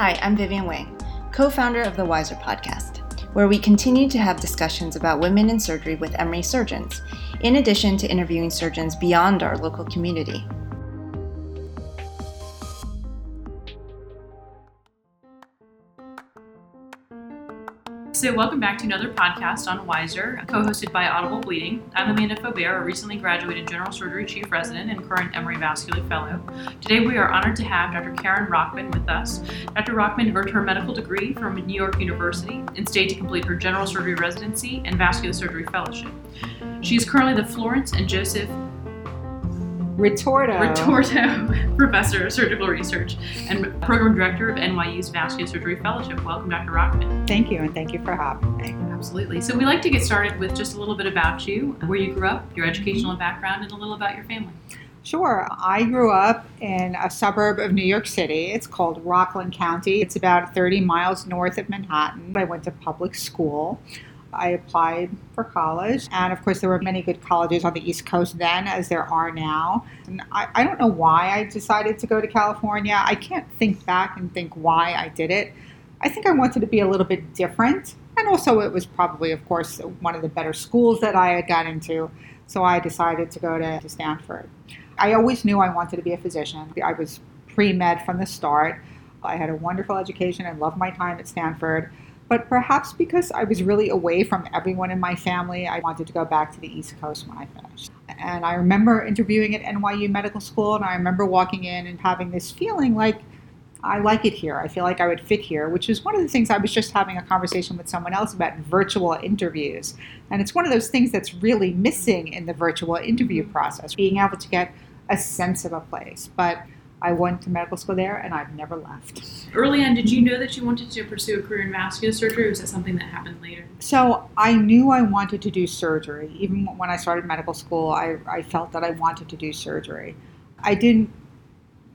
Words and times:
Hi, 0.00 0.18
I'm 0.22 0.34
Vivian 0.34 0.64
Wang, 0.64 0.96
co 1.30 1.50
founder 1.50 1.82
of 1.82 1.94
the 1.94 2.06
Wiser 2.06 2.34
podcast, 2.36 3.00
where 3.34 3.48
we 3.48 3.58
continue 3.58 4.08
to 4.08 4.16
have 4.16 4.40
discussions 4.40 4.96
about 4.96 5.20
women 5.20 5.50
in 5.50 5.60
surgery 5.60 5.96
with 5.96 6.18
Emory 6.18 6.40
surgeons, 6.40 7.02
in 7.42 7.56
addition 7.56 7.98
to 7.98 8.10
interviewing 8.10 8.48
surgeons 8.48 8.96
beyond 8.96 9.42
our 9.42 9.58
local 9.58 9.84
community. 9.84 10.48
So, 18.20 18.34
welcome 18.34 18.60
back 18.60 18.76
to 18.76 18.84
another 18.84 19.08
podcast 19.08 19.66
on 19.66 19.86
Wiser, 19.86 20.44
co 20.46 20.60
hosted 20.60 20.92
by 20.92 21.08
Audible 21.08 21.40
Bleeding. 21.40 21.90
I'm 21.94 22.10
Amanda 22.10 22.36
Faubert, 22.36 22.78
a 22.78 22.84
recently 22.84 23.16
graduated 23.16 23.66
general 23.66 23.90
surgery 23.92 24.26
chief 24.26 24.52
resident 24.52 24.90
and 24.90 25.08
current 25.08 25.34
Emory 25.34 25.56
Vascular 25.56 26.06
Fellow. 26.06 26.38
Today, 26.82 27.00
we 27.00 27.16
are 27.16 27.30
honored 27.30 27.56
to 27.56 27.64
have 27.64 27.94
Dr. 27.94 28.12
Caron 28.12 28.52
Rockman 28.52 28.92
with 28.92 29.08
us. 29.08 29.38
Dr. 29.74 29.94
Rockman 29.94 30.36
earned 30.36 30.50
her 30.50 30.60
medical 30.60 30.92
degree 30.92 31.32
from 31.32 31.54
New 31.66 31.74
York 31.74 31.98
University 31.98 32.62
and 32.76 32.86
stayed 32.86 33.08
to 33.08 33.14
complete 33.14 33.46
her 33.46 33.54
general 33.54 33.86
surgery 33.86 34.16
residency 34.16 34.82
and 34.84 34.98
vascular 34.98 35.32
surgery 35.32 35.64
fellowship. 35.64 36.12
She 36.82 36.96
is 36.96 37.08
currently 37.08 37.42
the 37.42 37.48
Florence 37.48 37.94
and 37.94 38.06
Joseph 38.06 38.50
Ritorto. 40.00 40.58
Ritorto 40.58 41.76
Professor 41.76 42.26
of 42.26 42.32
Surgical 42.32 42.68
Research 42.68 43.16
and 43.50 43.78
Program 43.82 44.14
Director 44.14 44.48
of 44.48 44.56
NYU's 44.56 45.10
Vascular 45.10 45.46
Surgery 45.46 45.76
Fellowship. 45.76 46.24
Welcome, 46.24 46.48
Dr. 46.48 46.70
Rockman. 46.70 47.28
Thank 47.28 47.50
you, 47.50 47.58
and 47.58 47.74
thank 47.74 47.92
you 47.92 48.02
for 48.02 48.16
having 48.16 48.56
me. 48.56 48.74
Absolutely. 48.94 49.42
So, 49.42 49.54
we 49.54 49.66
like 49.66 49.82
to 49.82 49.90
get 49.90 50.02
started 50.02 50.38
with 50.38 50.56
just 50.56 50.74
a 50.74 50.78
little 50.78 50.94
bit 50.94 51.06
about 51.06 51.46
you, 51.46 51.76
where 51.84 51.98
you 51.98 52.14
grew 52.14 52.28
up, 52.28 52.56
your 52.56 52.64
educational 52.64 53.14
background, 53.14 53.62
and 53.62 53.72
a 53.72 53.76
little 53.76 53.92
about 53.92 54.16
your 54.16 54.24
family. 54.24 54.54
Sure. 55.02 55.46
I 55.50 55.82
grew 55.82 56.10
up 56.12 56.46
in 56.60 56.94
a 56.94 57.10
suburb 57.10 57.58
of 57.58 57.72
New 57.72 57.84
York 57.84 58.06
City. 58.06 58.52
It's 58.52 58.66
called 58.66 59.04
Rockland 59.04 59.52
County. 59.52 60.00
It's 60.00 60.16
about 60.16 60.54
30 60.54 60.80
miles 60.80 61.26
north 61.26 61.58
of 61.58 61.68
Manhattan. 61.68 62.34
I 62.36 62.44
went 62.44 62.64
to 62.64 62.70
public 62.70 63.14
school. 63.14 63.80
I 64.32 64.50
applied 64.50 65.10
for 65.34 65.44
college. 65.44 66.08
And 66.12 66.32
of 66.32 66.42
course, 66.42 66.60
there 66.60 66.70
were 66.70 66.80
many 66.80 67.02
good 67.02 67.20
colleges 67.22 67.64
on 67.64 67.74
the 67.74 67.88
East 67.88 68.06
Coast 68.06 68.38
then, 68.38 68.68
as 68.68 68.88
there 68.88 69.04
are 69.04 69.30
now. 69.30 69.84
And 70.06 70.22
I, 70.30 70.48
I 70.54 70.64
don't 70.64 70.78
know 70.78 70.86
why 70.86 71.30
I 71.30 71.44
decided 71.44 71.98
to 71.98 72.06
go 72.06 72.20
to 72.20 72.26
California. 72.26 73.00
I 73.04 73.14
can't 73.14 73.46
think 73.58 73.84
back 73.86 74.16
and 74.16 74.32
think 74.32 74.54
why 74.54 74.94
I 74.94 75.08
did 75.08 75.30
it. 75.30 75.52
I 76.00 76.08
think 76.08 76.26
I 76.26 76.32
wanted 76.32 76.60
to 76.60 76.66
be 76.66 76.80
a 76.80 76.88
little 76.88 77.06
bit 77.06 77.34
different. 77.34 77.94
And 78.16 78.28
also, 78.28 78.60
it 78.60 78.72
was 78.72 78.86
probably, 78.86 79.32
of 79.32 79.44
course, 79.46 79.78
one 80.00 80.14
of 80.14 80.22
the 80.22 80.28
better 80.28 80.52
schools 80.52 81.00
that 81.00 81.16
I 81.16 81.28
had 81.30 81.48
got 81.48 81.66
into. 81.66 82.10
So 82.46 82.64
I 82.64 82.80
decided 82.80 83.30
to 83.32 83.38
go 83.38 83.58
to, 83.58 83.80
to 83.80 83.88
Stanford. 83.88 84.48
I 84.98 85.14
always 85.14 85.44
knew 85.44 85.60
I 85.60 85.72
wanted 85.72 85.96
to 85.96 86.02
be 86.02 86.12
a 86.12 86.18
physician. 86.18 86.72
I 86.84 86.92
was 86.92 87.20
pre 87.48 87.72
med 87.72 88.04
from 88.04 88.18
the 88.18 88.26
start. 88.26 88.82
I 89.22 89.36
had 89.36 89.50
a 89.50 89.54
wonderful 89.54 89.96
education 89.96 90.46
and 90.46 90.58
loved 90.58 90.76
my 90.76 90.90
time 90.90 91.18
at 91.18 91.28
Stanford 91.28 91.90
but 92.30 92.48
perhaps 92.48 92.92
because 92.92 93.32
I 93.32 93.42
was 93.42 93.60
really 93.60 93.88
away 93.88 94.22
from 94.22 94.48
everyone 94.54 94.92
in 94.92 95.00
my 95.00 95.16
family, 95.16 95.66
I 95.66 95.80
wanted 95.80 96.06
to 96.06 96.12
go 96.12 96.24
back 96.24 96.54
to 96.54 96.60
the 96.60 96.68
East 96.68 96.94
Coast 97.00 97.26
when 97.26 97.36
I 97.36 97.46
finished. 97.46 97.90
And 98.20 98.46
I 98.46 98.54
remember 98.54 99.04
interviewing 99.04 99.56
at 99.56 99.62
NYU 99.62 100.08
Medical 100.08 100.40
School, 100.40 100.76
and 100.76 100.84
I 100.84 100.94
remember 100.94 101.26
walking 101.26 101.64
in 101.64 101.88
and 101.88 102.00
having 102.00 102.30
this 102.30 102.48
feeling 102.52 102.94
like, 102.94 103.20
I 103.82 103.98
like 103.98 104.24
it 104.24 104.32
here. 104.32 104.58
I 104.58 104.68
feel 104.68 104.84
like 104.84 105.00
I 105.00 105.08
would 105.08 105.20
fit 105.20 105.40
here, 105.40 105.68
which 105.68 105.90
is 105.90 106.04
one 106.04 106.14
of 106.14 106.22
the 106.22 106.28
things 106.28 106.50
I 106.50 106.58
was 106.58 106.72
just 106.72 106.92
having 106.92 107.16
a 107.16 107.22
conversation 107.22 107.76
with 107.76 107.88
someone 107.88 108.14
else 108.14 108.32
about 108.32 108.56
virtual 108.58 109.18
interviews. 109.20 109.94
And 110.30 110.40
it's 110.40 110.54
one 110.54 110.64
of 110.64 110.70
those 110.70 110.88
things 110.88 111.10
that's 111.10 111.34
really 111.34 111.72
missing 111.72 112.28
in 112.28 112.46
the 112.46 112.52
virtual 112.52 112.94
interview 112.94 113.44
process, 113.44 113.96
being 113.96 114.18
able 114.18 114.36
to 114.36 114.48
get 114.48 114.72
a 115.08 115.18
sense 115.18 115.64
of 115.64 115.72
a 115.72 115.80
place. 115.80 116.30
But 116.36 116.62
I 117.02 117.12
went 117.12 117.42
to 117.42 117.50
medical 117.50 117.76
school 117.76 117.96
there 117.96 118.16
and 118.16 118.34
I've 118.34 118.54
never 118.54 118.76
left. 118.76 119.22
Early 119.54 119.84
on, 119.84 119.94
did 119.94 120.10
you 120.10 120.20
know 120.20 120.38
that 120.38 120.56
you 120.56 120.64
wanted 120.64 120.90
to 120.90 121.04
pursue 121.04 121.38
a 121.38 121.42
career 121.42 121.62
in 121.62 121.72
vascular 121.72 122.12
surgery 122.12 122.46
or 122.46 122.48
was 122.50 122.60
that 122.60 122.68
something 122.68 122.96
that 122.96 123.04
happened 123.04 123.40
later? 123.40 123.64
So 123.78 124.28
I 124.36 124.54
knew 124.54 124.90
I 124.90 125.02
wanted 125.02 125.40
to 125.42 125.50
do 125.50 125.66
surgery. 125.66 126.30
Even 126.38 126.66
when 126.76 126.90
I 126.90 126.96
started 126.96 127.24
medical 127.24 127.54
school, 127.54 127.90
I, 127.90 128.18
I 128.26 128.42
felt 128.42 128.72
that 128.72 128.84
I 128.84 128.90
wanted 128.90 129.28
to 129.30 129.36
do 129.36 129.52
surgery. 129.52 130.14
I 130.62 130.74
didn't 130.74 131.10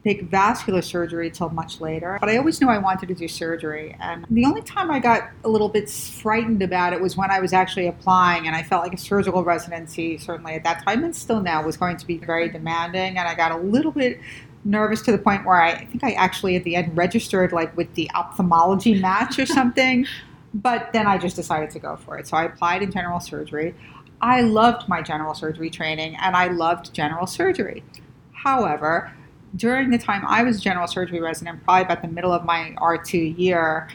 pick 0.05 0.21
vascular 0.21 0.83
surgery 0.83 1.31
till 1.31 1.49
much 1.49 1.81
later, 1.81 2.19
but 2.21 2.29
I 2.29 2.37
always 2.37 2.61
knew 2.61 2.69
I 2.69 2.77
wanted 2.77 3.09
to 3.09 3.15
do 3.15 3.27
surgery. 3.27 3.97
And 3.99 4.23
the 4.29 4.45
only 4.45 4.61
time 4.61 4.91
I 4.91 4.99
got 4.99 5.31
a 5.43 5.49
little 5.49 5.67
bit 5.67 5.89
frightened 5.89 6.61
about 6.61 6.93
it 6.93 7.01
was 7.01 7.17
when 7.17 7.31
I 7.31 7.39
was 7.39 7.53
actually 7.53 7.87
applying, 7.87 8.45
and 8.45 8.55
I 8.55 8.61
felt 8.61 8.83
like 8.83 8.93
a 8.93 8.97
surgical 8.97 9.43
residency, 9.43 10.19
certainly 10.19 10.53
at 10.53 10.63
that 10.63 10.85
time 10.85 11.03
and 11.03 11.15
still 11.15 11.41
now, 11.41 11.65
was 11.65 11.75
going 11.75 11.97
to 11.97 12.05
be 12.05 12.19
very 12.19 12.49
demanding. 12.49 13.17
And 13.17 13.27
I 13.27 13.33
got 13.33 13.51
a 13.51 13.57
little 13.57 13.91
bit 13.91 14.19
nervous 14.65 15.01
to 15.03 15.11
the 15.11 15.17
point 15.17 15.45
where 15.45 15.61
I, 15.61 15.71
I 15.71 15.85
think 15.85 16.03
I 16.03 16.11
actually 16.13 16.55
at 16.55 16.63
the 16.63 16.75
end 16.75 16.97
registered 16.97 17.53
like 17.53 17.75
with 17.77 17.93
the 17.93 18.09
ophthalmology 18.13 18.99
match 18.99 19.39
or 19.39 19.45
something. 19.45 20.05
but 20.53 20.91
then 20.93 21.05
I 21.05 21.17
just 21.17 21.35
decided 21.35 21.69
to 21.71 21.79
go 21.79 21.97
for 21.97 22.17
it. 22.17 22.27
So 22.27 22.37
I 22.37 22.45
applied 22.45 22.81
in 22.81 22.91
general 22.91 23.19
surgery. 23.19 23.75
I 24.21 24.41
loved 24.41 24.87
my 24.87 25.01
general 25.01 25.33
surgery 25.33 25.69
training 25.69 26.15
and 26.15 26.35
I 26.35 26.47
loved 26.47 26.93
general 26.93 27.27
surgery. 27.27 27.83
However, 28.31 29.13
during 29.55 29.89
the 29.89 29.97
time 29.97 30.23
I 30.27 30.43
was 30.43 30.57
a 30.57 30.61
general 30.61 30.87
surgery 30.87 31.21
resident, 31.21 31.63
probably 31.63 31.83
about 31.83 32.01
the 32.01 32.07
middle 32.07 32.33
of 32.33 32.43
my 32.45 32.73
R2 32.77 33.37
year, 33.37 33.89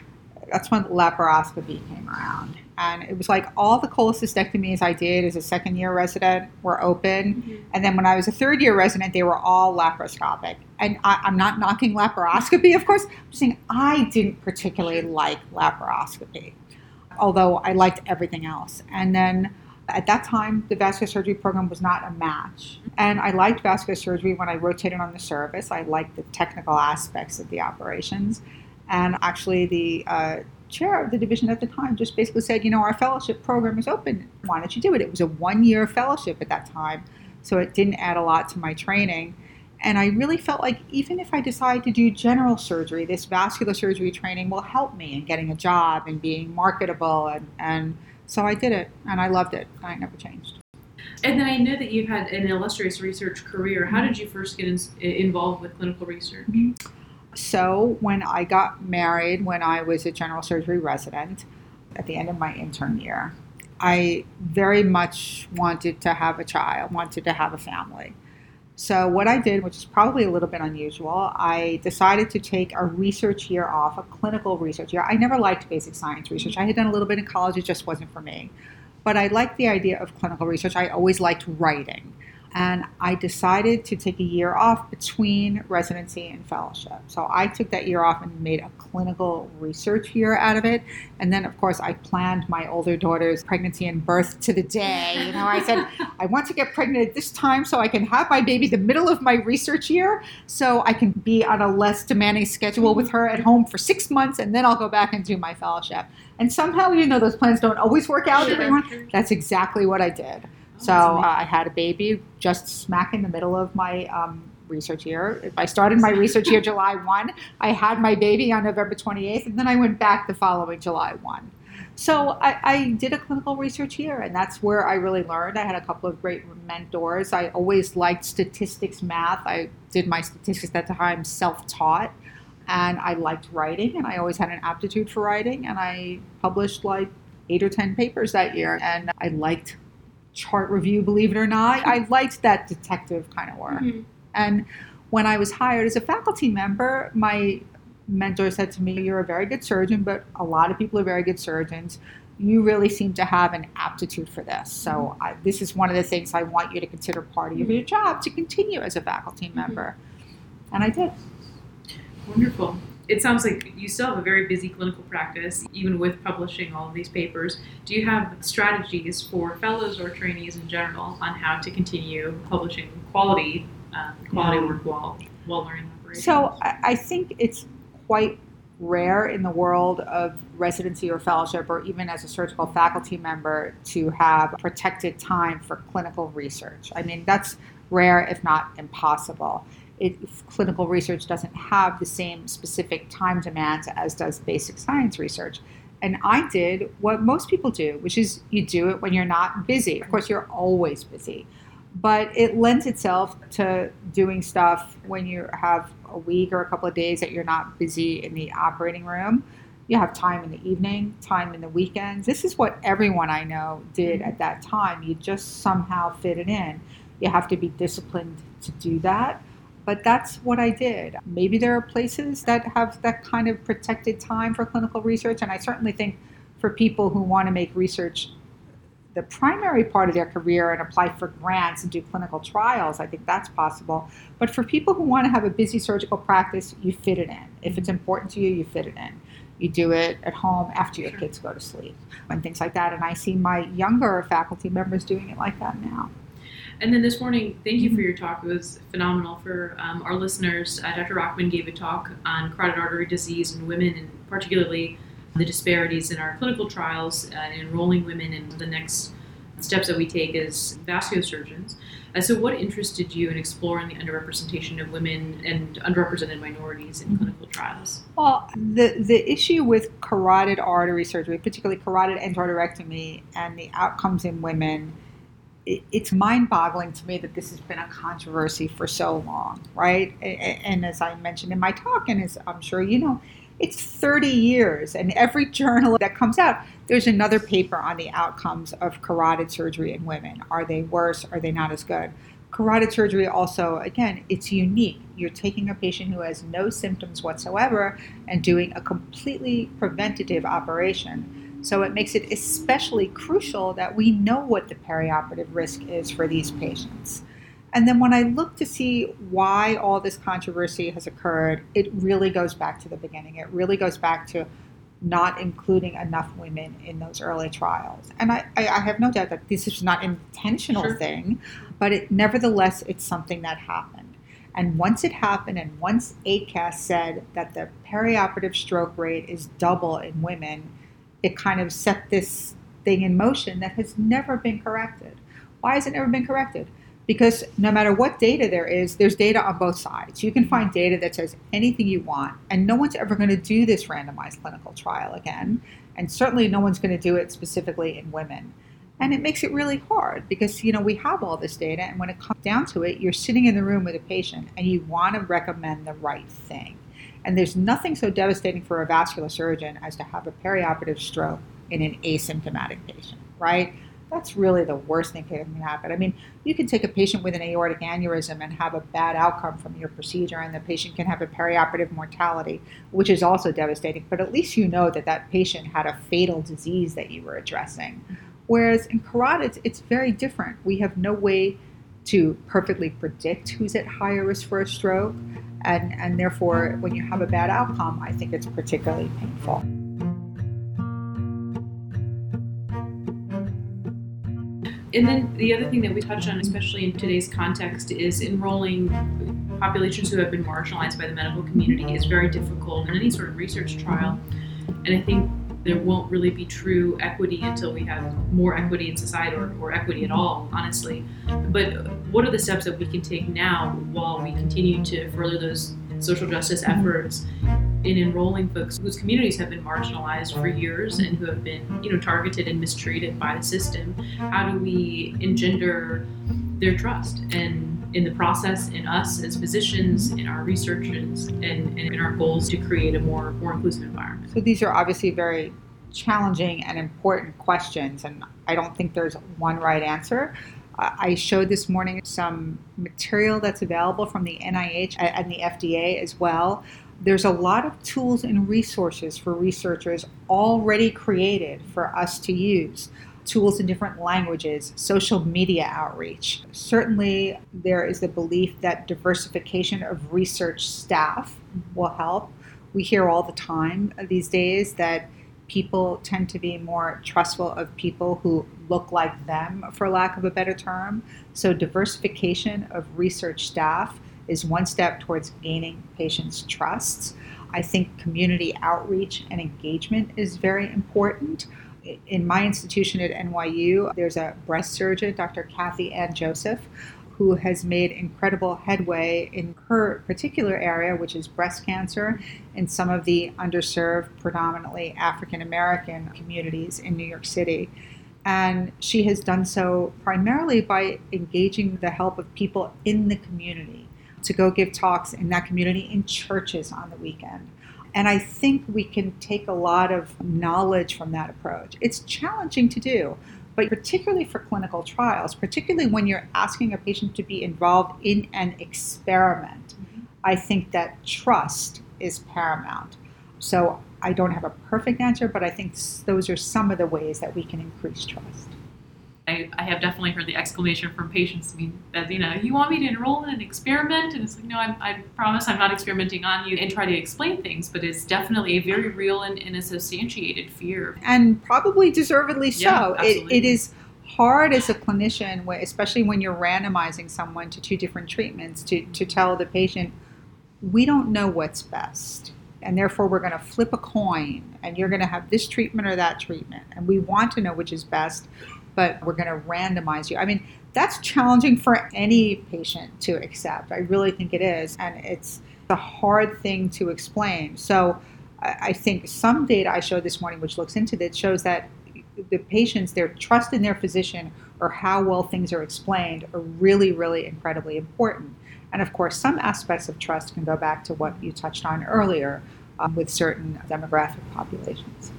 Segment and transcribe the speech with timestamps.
[0.52, 5.36] that's when laparoscopy came around and it was like all the cholecystectomies I did as
[5.36, 7.56] a second year resident were open, mm-hmm.
[7.74, 10.56] and then when I was a third year resident, they were all laparoscopic.
[10.78, 13.04] And I, am not knocking laparoscopy, of course.
[13.04, 16.54] I'm saying I didn't particularly like laparoscopy,
[17.18, 18.82] although I liked everything else.
[18.90, 19.54] And then
[19.88, 22.78] at that time, the vascular surgery program was not a match.
[22.96, 25.70] And I liked vascular surgery when I rotated on the service.
[25.70, 28.40] I liked the technical aspects of the operations.
[28.88, 30.36] And actually, the uh,
[30.70, 33.78] chair of the division at the time just basically said, you know, our fellowship program
[33.78, 34.28] is open.
[34.46, 35.00] Why don't you do it?
[35.00, 37.04] It was a one year fellowship at that time,
[37.42, 39.34] so it didn't add a lot to my training.
[39.82, 43.72] And I really felt like even if I decide to do general surgery, this vascular
[43.72, 47.28] surgery training will help me in getting a job and being marketable.
[47.28, 49.66] And, and so I did it, and I loved it.
[49.82, 50.58] I never changed.
[51.24, 53.86] And then I know that you've had an illustrious research career.
[53.86, 56.46] How did you first get in, involved with clinical research?
[56.48, 56.99] Mm-hmm.
[57.34, 61.44] So, when I got married, when I was a general surgery resident
[61.94, 63.34] at the end of my intern year,
[63.78, 68.14] I very much wanted to have a child, wanted to have a family.
[68.74, 72.72] So, what I did, which is probably a little bit unusual, I decided to take
[72.74, 75.02] a research year off, a clinical research year.
[75.02, 76.56] I never liked basic science research.
[76.56, 78.50] I had done a little bit in college, it just wasn't for me.
[79.04, 80.76] But I liked the idea of clinical research.
[80.76, 82.12] I always liked writing
[82.52, 86.98] and I decided to take a year off between residency and fellowship.
[87.06, 90.82] So I took that year off and made a clinical research year out of it.
[91.20, 95.26] And then, of course, I planned my older daughter's pregnancy and birth to the day.
[95.26, 95.86] You know, I said,
[96.18, 98.78] I want to get pregnant at this time so I can have my baby the
[98.78, 103.10] middle of my research year so I can be on a less demanding schedule with
[103.10, 106.06] her at home for six months and then I'll go back and do my fellowship.
[106.40, 108.82] And somehow, even though those plans don't always work out, sure.
[109.12, 110.48] that's exactly what I did.
[110.80, 115.04] So uh, I had a baby just smack in the middle of my um, research
[115.04, 115.40] year.
[115.44, 119.46] If I started my research year July 1, I had my baby on November 28th,
[119.46, 121.50] and then I went back the following July 1.
[121.96, 125.58] So I, I, did a clinical research year, and that's where I really learned.
[125.58, 127.34] I had a couple of great mentors.
[127.34, 129.46] I always liked statistics, math.
[129.46, 132.10] I did my statistics at the time self taught.
[132.68, 136.84] and I liked writing, and I always had an aptitude for writing, and I published
[136.84, 137.08] like
[137.50, 139.76] eight or 10 papers that year, and I liked
[140.34, 141.86] chart review, believe it or not.
[141.86, 143.80] I liked that detective kind of work.
[143.80, 144.02] Mm-hmm.
[144.34, 144.64] And
[145.10, 147.60] when I was hired as a faculty member, my
[148.08, 151.04] mentor said to me, You're a very good surgeon, but a lot of people are
[151.04, 151.98] very good surgeons.
[152.38, 154.72] You really seem to have an aptitude for this.
[154.72, 155.22] So, mm-hmm.
[155.22, 157.68] I, this is one of the things I want you to consider part of your
[157.68, 157.84] mm-hmm.
[157.84, 159.58] job to continue as a faculty mm-hmm.
[159.58, 159.96] member.
[160.72, 161.12] And I did.
[162.28, 162.76] Wonderful.
[163.08, 166.88] It sounds like you still have a very busy clinical practice, even with publishing all
[166.88, 167.58] of these papers.
[167.84, 172.88] Do you have strategies for fellows or trainees in general on how to continue publishing
[173.10, 174.66] quality um, quality yeah.
[174.66, 176.24] work while while learning operations?
[176.24, 177.66] So I think it's
[178.06, 178.38] quite
[178.78, 183.74] rare in the world of residency or fellowship, or even as a surgical faculty member,
[183.84, 186.90] to have protected time for clinical research.
[186.96, 187.56] I mean, that's
[187.90, 189.66] rare, if not impossible
[190.00, 190.16] it,
[190.48, 195.60] clinical research doesn't have the same specific time demands as does basic science research.
[196.02, 199.66] And I did what most people do, which is you do it when you're not
[199.66, 200.00] busy.
[200.00, 201.46] Of course, you're always busy,
[201.94, 206.88] but it lends itself to doing stuff when you have a week or a couple
[206.88, 209.44] of days that you're not busy in the operating room.
[209.88, 212.24] You have time in the evening, time in the weekends.
[212.24, 214.30] This is what everyone I know did mm-hmm.
[214.30, 215.02] at that time.
[215.02, 216.80] You just somehow fit it in.
[217.20, 219.42] You have to be disciplined to do that
[219.84, 221.16] but that's what I did.
[221.26, 225.50] Maybe there are places that have that kind of protected time for clinical research, and
[225.50, 226.18] I certainly think
[226.58, 228.28] for people who want to make research
[229.14, 233.06] the primary part of their career and apply for grants and do clinical trials, I
[233.06, 234.08] think that's possible.
[234.38, 237.48] But for people who want to have a busy surgical practice, you fit it in.
[237.62, 239.20] If it's important to you, you fit it in.
[239.58, 241.96] You do it at home after your kids go to sleep
[242.30, 242.92] and things like that.
[242.92, 246.10] And I see my younger faculty members doing it like that now.
[246.80, 248.42] And then this morning, thank you for your talk.
[248.42, 250.80] It was phenomenal for um, our listeners.
[250.82, 251.14] Uh, Dr.
[251.14, 254.98] Rockman gave a talk on carotid artery disease in women, and particularly
[255.36, 259.12] the disparities in our clinical trials uh, enrolling women and the next
[259.60, 261.76] steps that we take as vascular surgeons.
[262.14, 267.08] Uh, so, what interested you in exploring the underrepresentation of women and underrepresented minorities in
[267.08, 267.18] mm-hmm.
[267.18, 268.02] clinical trials?
[268.16, 274.40] Well, the, the issue with carotid artery surgery, particularly carotid endarterectomy, and the outcomes in
[274.40, 274.94] women
[275.92, 280.14] it's mind-boggling to me that this has been a controversy for so long, right?
[280.22, 283.20] And as I mentioned in my talk, and as I'm sure you know,
[283.58, 288.72] it's 30 years, and every journal that comes out, there's another paper on the outcomes
[288.74, 290.42] of carotid surgery in women.
[290.50, 291.26] Are they worse?
[291.30, 292.10] Are they not as good?
[292.50, 295.00] Carotid surgery also, again, it's unique.
[295.16, 301.39] You're taking a patient who has no symptoms whatsoever and doing a completely preventative operation.
[301.62, 306.26] So it makes it especially crucial that we know what the perioperative risk is for
[306.26, 307.22] these patients.
[307.72, 312.30] And then when I look to see why all this controversy has occurred, it really
[312.30, 313.36] goes back to the beginning.
[313.36, 314.46] It really goes back to
[315.02, 318.10] not including enough women in those early trials.
[318.18, 320.96] And I, I, I have no doubt that this is not an intentional sure.
[320.96, 321.40] thing,
[321.78, 324.16] but it, nevertheless, it's something that happened.
[324.54, 329.96] And once it happened, and once ACAS said that the perioperative stroke rate is double
[329.98, 330.70] in women,
[331.22, 335.16] it kind of set this thing in motion that has never been corrected.
[335.60, 336.66] Why has it never been corrected?
[337.06, 340.22] Because no matter what data there is, there's data on both sides.
[340.22, 343.36] You can find data that says anything you want, and no one's ever going to
[343.36, 345.60] do this randomized clinical trial again.
[345.96, 348.54] And certainly no one's going to do it specifically in women.
[349.00, 351.98] And it makes it really hard because you know we have all this data, and
[351.98, 354.66] when it comes down to it, you're sitting in the room with a patient and
[354.66, 356.78] you want to recommend the right thing.
[357.24, 361.40] And there's nothing so devastating for a vascular surgeon as to have a perioperative stroke
[361.70, 363.74] in an asymptomatic patient, right?
[364.10, 365.92] That's really the worst thing that can happen.
[365.92, 369.14] I mean, you can take a patient with an aortic aneurysm and have a bad
[369.14, 372.60] outcome from your procedure, and the patient can have a perioperative mortality,
[372.90, 374.04] which is also devastating.
[374.10, 377.36] But at least you know that that patient had a fatal disease that you were
[377.36, 378.04] addressing.
[378.48, 380.56] Whereas in carotids, it's very different.
[380.64, 381.56] We have no way
[382.06, 385.14] to perfectly predict who's at higher risk for a stroke
[385.64, 389.64] and and therefore when you have a bad outcome i think it's particularly painful.
[394.92, 398.88] And then the other thing that we touched on especially in today's context is enrolling
[399.60, 403.28] populations who have been marginalized by the medical community is very difficult in any sort
[403.28, 404.18] of research trial.
[404.84, 405.30] And i think
[405.62, 409.72] there won't really be true equity until we have more equity in society or, or
[409.72, 411.04] equity at all, honestly.
[411.48, 415.38] But what are the steps that we can take now while we continue to further
[415.38, 416.80] those social justice mm-hmm.
[416.80, 417.26] efforts
[417.84, 421.92] in enrolling folks whose communities have been marginalized for years and who have been, you
[421.92, 423.94] know, targeted and mistreated by the system?
[424.18, 426.06] How do we engender
[426.58, 431.78] their trust and in the process, in us as physicians, in our researchers, and, and
[431.78, 434.32] in our goals to create a more more inclusive environment.
[434.32, 435.52] So these are obviously very
[435.92, 440.34] challenging and important questions, and I don't think there's one right answer.
[440.80, 446.18] I showed this morning some material that's available from the NIH and the FDA as
[446.18, 446.64] well.
[447.02, 452.90] There's a lot of tools and resources for researchers already created for us to use.
[453.30, 456.42] Tools in different languages, social media outreach.
[456.50, 461.36] Certainly, there is the belief that diversification of research staff
[461.76, 462.32] will help.
[462.74, 465.08] We hear all the time these days that
[465.46, 470.24] people tend to be more trustful of people who look like them, for lack of
[470.24, 471.04] a better term.
[471.32, 477.14] So, diversification of research staff is one step towards gaining patients' trust.
[477.54, 481.46] I think community outreach and engagement is very important.
[482.06, 485.44] In my institution at NYU, there's a breast surgeon, Dr.
[485.44, 486.60] Kathie-Ann Joseph,
[487.12, 492.18] who has made incredible headway in her particular area, which is breast cancer,
[492.54, 497.68] in some of the underserved, predominantly African American communities in New York City.
[498.24, 503.88] And she has done so primarily by engaging the help of people in the community
[504.22, 507.50] to go give talks in that community in churches on the weekend.
[507.94, 511.76] And I think we can take a lot of knowledge from that approach.
[511.80, 513.16] It's challenging to do,
[513.56, 518.28] but particularly for clinical trials, particularly when you're asking a patient to be involved in
[518.32, 520.00] an experiment, mm-hmm.
[520.22, 522.96] I think that trust is paramount.
[523.38, 525.74] So I don't have a perfect answer, but I think
[526.06, 528.49] those are some of the ways that we can increase trust.
[529.30, 531.52] I, I have definitely heard the exclamation from patients.
[531.54, 534.36] I mean, that you know, you want me to enroll in an experiment, and it's
[534.36, 537.68] like, no, I'm, i promise I'm not experimenting on you, and try to explain things.
[537.68, 542.96] But it's definitely a very real and, and a substantiated fear, and probably deservedly so.
[542.98, 543.72] Yeah, it, it is
[544.10, 549.06] hard as a clinician, especially when you're randomizing someone to two different treatments, to, to
[549.06, 549.92] tell the patient,
[550.60, 552.32] we don't know what's best.
[552.62, 555.88] And therefore, we're going to flip a coin, and you're going to have this treatment
[555.88, 556.64] or that treatment.
[556.72, 558.28] And we want to know which is best,
[558.74, 560.16] but we're going to randomize you.
[560.16, 563.72] I mean, that's challenging for any patient to accept.
[563.72, 564.76] I really think it is.
[564.78, 567.56] And it's a hard thing to explain.
[567.56, 568.00] So
[568.42, 571.68] I think some data I showed this morning, which looks into this, shows that
[572.30, 576.92] the patients, their trust in their physician or how well things are explained are really,
[576.92, 578.34] really incredibly important.
[578.72, 581.84] And of course, some aspects of trust can go back to what you touched on
[581.84, 582.42] earlier
[582.78, 585.12] um, with certain demographic populations.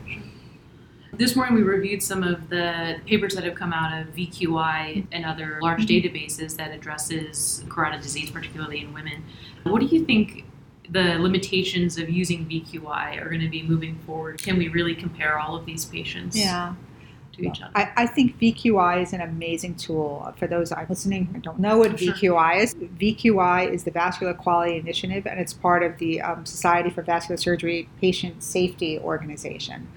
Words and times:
This 1.14 1.36
morning 1.36 1.56
we 1.56 1.64
reviewed 1.64 2.02
some 2.02 2.24
of 2.24 2.50
the 2.50 2.96
papers 3.06 3.36
that 3.36 3.44
have 3.44 3.56
come 3.56 3.74
out 3.74 4.02
of 4.02 4.16
VQI 4.16 5.08
and 5.12 5.26
other 5.26 5.60
large 5.62 5.86
mm-hmm. 5.86 6.08
databases 6.08 6.56
that 6.56 6.72
addresses 6.72 7.64
carotid 7.70 8.02
disease, 8.02 8.32
particularly 8.32 8.80
in 8.80 8.94
women. 8.94 9.24
What 9.64 9.82
do 9.82 9.88
you 9.88 10.06
think 10.06 10.46
the 10.90 11.18
limitations 11.20 11.98
of 11.98 12.10
using 12.10 12.46
VQI 12.48 13.22
are 13.22 13.28
going 13.28 13.42
to 13.42 13.50
be 13.50 13.62
moving 13.62 13.98
forward? 14.00 14.42
Can 14.42 14.58
we 14.58 14.70
really 14.70 14.96
compare 14.96 15.38
all 15.38 15.56
of 15.56 15.66
these 15.66 15.86
patients? 15.86 16.38
Yeah. 16.38 16.76
To 17.34 17.44
each 17.44 17.62
other? 17.62 17.72
I, 17.76 17.92
I 17.96 18.08
think 18.08 18.38
VQI 18.40 19.04
is 19.04 19.14
an 19.14 19.22
amazing 19.22 19.76
tool. 19.76 20.34
For 20.38 20.48
those 20.48 20.74
I'm 20.74 20.86
listening 20.90 21.28
who 21.28 21.40
don't 21.40 21.60
know 21.60 21.78
what 21.78 21.98
sure. 21.98 22.14
VQI 22.14 22.62
is, 22.62 22.76
VQI 22.76 23.72
is 23.72 23.86
the 23.86 23.92
Vascular 23.92 24.34
Quality 24.34 24.76
Initiative, 24.76 25.26
and 25.26 25.40
it's 25.40 25.54
part 25.54 25.82
of 25.82 25.98
the 25.98 26.22
um, 26.22 26.46
Society 26.46 26.90
for 26.90 27.04
Vascular 27.04 27.38
Surgery 27.38 27.88
Patient 28.02 28.44
Safety 28.44 29.00
Organization 29.00 29.88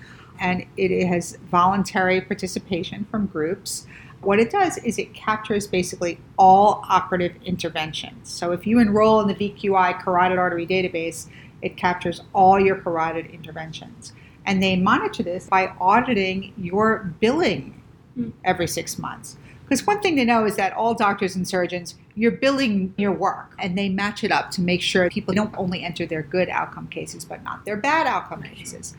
and 0.40 0.66
it 0.76 1.06
has 1.06 1.36
voluntary 1.50 2.20
participation 2.20 3.06
from 3.10 3.26
groups. 3.26 3.86
What 4.20 4.40
it 4.40 4.50
does 4.50 4.78
is 4.78 4.98
it 4.98 5.12
captures 5.14 5.66
basically 5.66 6.18
all 6.38 6.84
operative 6.88 7.34
interventions. 7.44 8.30
So 8.30 8.52
if 8.52 8.66
you 8.66 8.78
enroll 8.78 9.20
in 9.20 9.28
the 9.28 9.34
VQI 9.34 10.00
carotid 10.02 10.38
artery 10.38 10.66
database, 10.66 11.28
it 11.62 11.76
captures 11.76 12.22
all 12.34 12.58
your 12.58 12.76
carotid 12.76 13.26
interventions. 13.26 14.12
And 14.46 14.62
they 14.62 14.76
monitor 14.76 15.22
this 15.22 15.46
by 15.46 15.72
auditing 15.80 16.52
your 16.56 17.14
billing 17.20 17.82
hmm. 18.14 18.30
every 18.44 18.66
six 18.66 18.98
months. 18.98 19.36
Because 19.64 19.86
one 19.86 20.00
thing 20.00 20.16
to 20.16 20.24
know 20.24 20.44
is 20.44 20.56
that 20.56 20.74
all 20.74 20.94
doctors 20.94 21.36
and 21.36 21.48
surgeons, 21.48 21.94
you're 22.14 22.30
billing 22.30 22.92
your 22.98 23.12
work 23.12 23.54
and 23.58 23.78
they 23.78 23.88
match 23.88 24.22
it 24.22 24.30
up 24.30 24.50
to 24.52 24.60
make 24.60 24.82
sure 24.82 25.08
people 25.08 25.32
don't 25.32 25.56
only 25.56 25.82
enter 25.82 26.04
their 26.04 26.22
good 26.22 26.50
outcome 26.50 26.86
cases, 26.88 27.24
but 27.24 27.42
not 27.42 27.64
their 27.64 27.76
bad 27.76 28.06
outcome 28.06 28.42
cases. 28.42 28.94